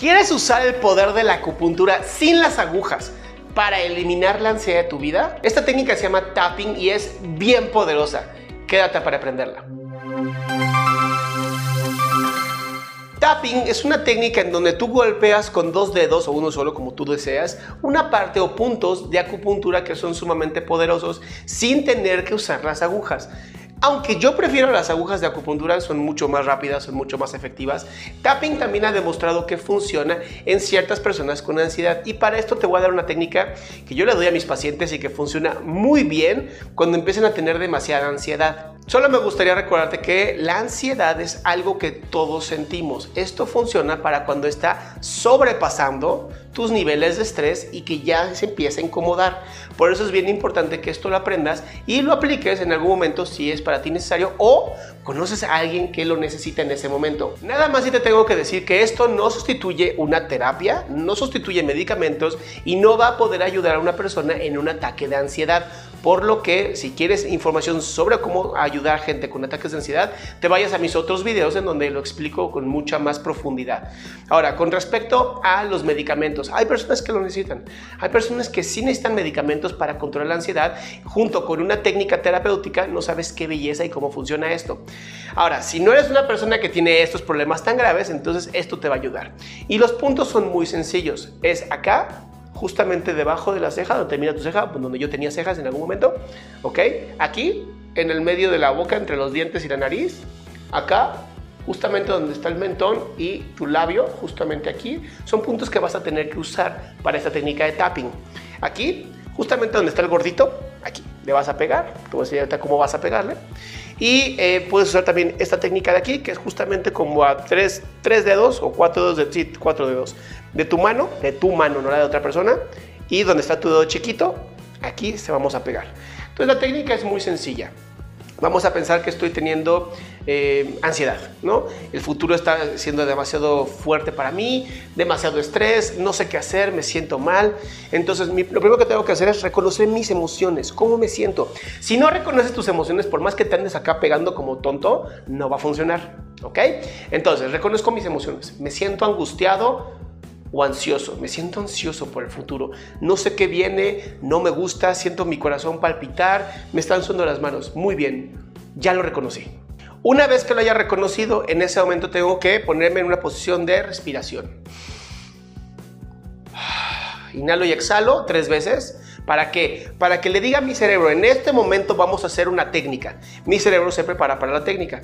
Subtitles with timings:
[0.00, 3.12] ¿Quieres usar el poder de la acupuntura sin las agujas
[3.54, 5.38] para eliminar la ansiedad de tu vida?
[5.42, 8.24] Esta técnica se llama tapping y es bien poderosa.
[8.66, 9.62] Quédate para aprenderla.
[13.18, 16.94] Tapping es una técnica en donde tú golpeas con dos dedos o uno solo como
[16.94, 22.32] tú deseas una parte o puntos de acupuntura que son sumamente poderosos sin tener que
[22.32, 23.28] usar las agujas.
[23.82, 27.86] Aunque yo prefiero las agujas de acupuntura, son mucho más rápidas, son mucho más efectivas.
[28.20, 32.02] Tapping también ha demostrado que funciona en ciertas personas con ansiedad.
[32.04, 33.54] Y para esto te voy a dar una técnica
[33.88, 37.32] que yo le doy a mis pacientes y que funciona muy bien cuando empiezan a
[37.32, 38.69] tener demasiada ansiedad.
[38.90, 43.08] Solo me gustaría recordarte que la ansiedad es algo que todos sentimos.
[43.14, 48.80] Esto funciona para cuando está sobrepasando tus niveles de estrés y que ya se empieza
[48.80, 49.44] a incomodar.
[49.76, 53.26] Por eso es bien importante que esto lo aprendas y lo apliques en algún momento
[53.26, 54.74] si es para ti necesario o
[55.04, 57.36] conoces a alguien que lo necesita en ese momento.
[57.42, 61.62] Nada más y te tengo que decir que esto no sustituye una terapia, no sustituye
[61.62, 65.66] medicamentos y no va a poder ayudar a una persona en un ataque de ansiedad.
[66.02, 70.12] Por lo que si quieres información sobre cómo ayudar a gente con ataques de ansiedad,
[70.40, 73.90] te vayas a mis otros videos en donde lo explico con mucha más profundidad.
[74.28, 77.64] Ahora, con respecto a los medicamentos, hay personas que lo necesitan.
[77.98, 80.76] Hay personas que sí necesitan medicamentos para controlar la ansiedad.
[81.04, 84.82] Junto con una técnica terapéutica, no sabes qué belleza y cómo funciona esto.
[85.34, 88.88] Ahora, si no eres una persona que tiene estos problemas tan graves, entonces esto te
[88.88, 89.32] va a ayudar.
[89.68, 91.32] Y los puntos son muy sencillos.
[91.42, 92.29] Es acá,
[92.60, 95.80] justamente debajo de la ceja, donde termina tu ceja, donde yo tenía cejas en algún
[95.80, 96.14] momento,
[96.60, 96.78] ¿ok?
[97.18, 100.20] Aquí, en el medio de la boca, entre los dientes y la nariz,
[100.70, 101.22] acá,
[101.64, 106.02] justamente donde está el mentón y tu labio, justamente aquí, son puntos que vas a
[106.02, 108.10] tener que usar para esta técnica de tapping.
[108.60, 110.52] Aquí, justamente donde está el gordito,
[110.84, 112.28] aquí, le vas a pegar, te voy
[112.60, 113.36] cómo vas a pegarle.
[113.98, 117.82] Y eh, puedes usar también esta técnica de aquí, que es justamente como a tres,
[118.02, 120.14] tres dedos o cuatro dedos, de, sí, cuatro dedos
[120.52, 122.56] de tu mano, de tu mano, no la de otra persona.
[123.08, 124.34] Y donde está tu dedo chiquito,
[124.82, 125.86] aquí se vamos a pegar.
[126.28, 127.70] Entonces la técnica es muy sencilla.
[128.40, 129.92] Vamos a pensar que estoy teniendo
[130.26, 131.66] eh, ansiedad, ¿no?
[131.92, 134.66] El futuro está siendo demasiado fuerte para mí,
[134.96, 137.54] demasiado estrés, no sé qué hacer, me siento mal.
[137.92, 141.52] Entonces, lo primero que tengo que hacer es reconocer mis emociones, cómo me siento.
[141.80, 145.50] Si no reconoces tus emociones, por más que te andes acá pegando como tonto, no
[145.50, 146.58] va a funcionar, ¿ok?
[147.10, 148.58] Entonces, reconozco mis emociones.
[148.58, 149.99] Me siento angustiado,
[150.52, 151.16] o ansioso.
[151.20, 152.70] Me siento ansioso por el futuro.
[153.00, 157.40] No sé qué viene, no me gusta, siento mi corazón palpitar, me están sonando las
[157.40, 157.74] manos.
[157.74, 159.46] Muy bien, ya lo reconocí.
[160.02, 163.66] Una vez que lo haya reconocido, en ese momento tengo que ponerme en una posición
[163.66, 164.50] de respiración.
[167.34, 168.96] Inhalo y exhalo tres veces.
[169.26, 169.92] ¿Para qué?
[169.98, 173.20] Para que le diga a mi cerebro, en este momento vamos a hacer una técnica.
[173.44, 175.02] Mi cerebro se prepara para la técnica.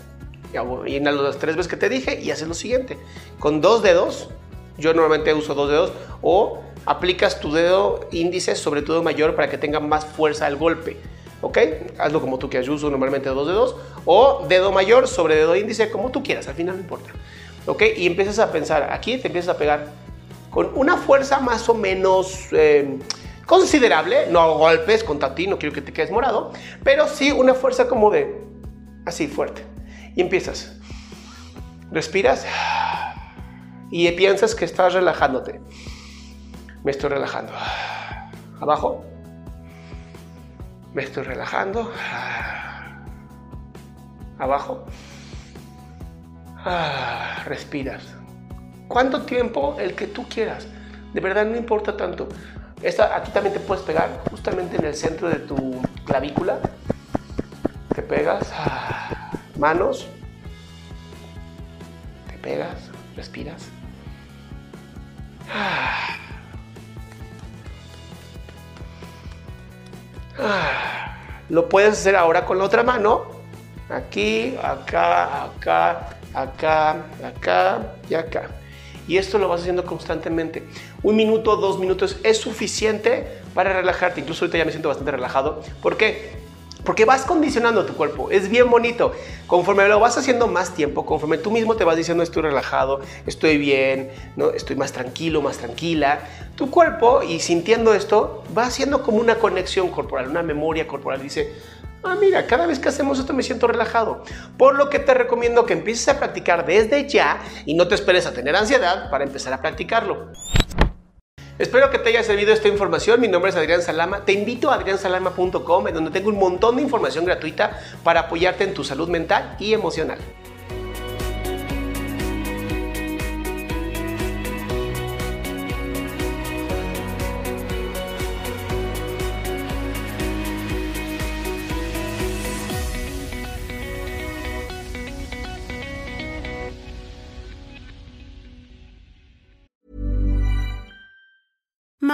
[0.87, 2.97] Inhalo las tres veces que te dije y haces lo siguiente.
[3.38, 4.31] Con dos dedos
[4.78, 5.93] yo normalmente uso dos dedos
[6.23, 10.56] o aplicas tu dedo índice sobre tu dedo mayor para que tenga más fuerza al
[10.56, 10.96] golpe.
[11.43, 11.58] ¿Ok?
[11.99, 12.67] Hazlo como tú quieras.
[12.67, 16.49] Yo uso normalmente dos dedos o dedo mayor sobre dedo índice como tú quieras.
[16.49, 17.11] Al final no importa.
[17.67, 17.82] ¿Ok?
[17.96, 18.88] Y empiezas a pensar.
[18.93, 19.87] Aquí te empiezas a pegar
[20.50, 22.99] con una fuerza más o menos eh,
[23.44, 24.28] considerable.
[24.31, 26.52] No golpes contra ti, no quiero que te quedes morado.
[26.82, 28.40] Pero sí una fuerza como de
[29.05, 29.62] así fuerte.
[30.14, 30.73] Y empiezas.
[31.93, 32.46] Respiras
[33.91, 35.61] y piensas que estás relajándote.
[36.85, 37.53] Me estoy relajando.
[38.61, 39.05] Abajo.
[40.94, 41.93] Me estoy relajando.
[44.38, 44.85] abajo.
[46.59, 48.03] Ah, respiras.
[48.88, 49.77] ¿Cuánto tiempo?
[49.79, 50.67] El que tú quieras.
[51.12, 52.29] De verdad no importa tanto.
[52.83, 56.59] Esta, aquí también te puedes pegar justamente en el centro de tu clavícula.
[57.94, 58.53] Te pegas.
[59.59, 60.06] Manos.
[62.31, 62.96] Te pegas.
[63.17, 63.69] Respiras.
[71.49, 73.37] Lo puedes hacer ahora con la otra mano.
[73.89, 78.51] Aquí, acá, acá, acá, acá y acá.
[79.09, 80.67] Y esto lo vas haciendo constantemente.
[81.03, 84.21] Un minuto, dos minutos es suficiente para relajarte.
[84.21, 85.62] Incluso ahorita ya me siento bastante relajado.
[85.81, 86.46] ¿Por qué?
[86.87, 89.12] Porque vas condicionando tu cuerpo, es bien bonito.
[89.49, 93.59] Conforme lo vas haciendo más tiempo, conforme tú mismo te vas diciendo estoy relajado, estoy
[93.59, 94.50] bien, ¿no?
[94.50, 96.21] estoy más tranquilo, más tranquila,
[96.55, 101.21] tu cuerpo y sintiendo esto va haciendo como una conexión corporal, una memoria corporal.
[101.21, 101.53] Dice,
[102.05, 104.23] ah, mira, cada vez que hacemos esto me siento relajado.
[104.56, 108.27] Por lo que te recomiendo que empieces a practicar desde ya y no te esperes
[108.27, 110.29] a tener ansiedad para empezar a practicarlo.
[111.58, 113.19] Espero que te haya servido esta información.
[113.19, 114.26] Mi nombre es Adrián Salama.
[114.26, 118.75] Te invito a adriansalama.com, en donde tengo un montón de información gratuita para apoyarte en
[118.75, 120.19] tu salud mental y emocional.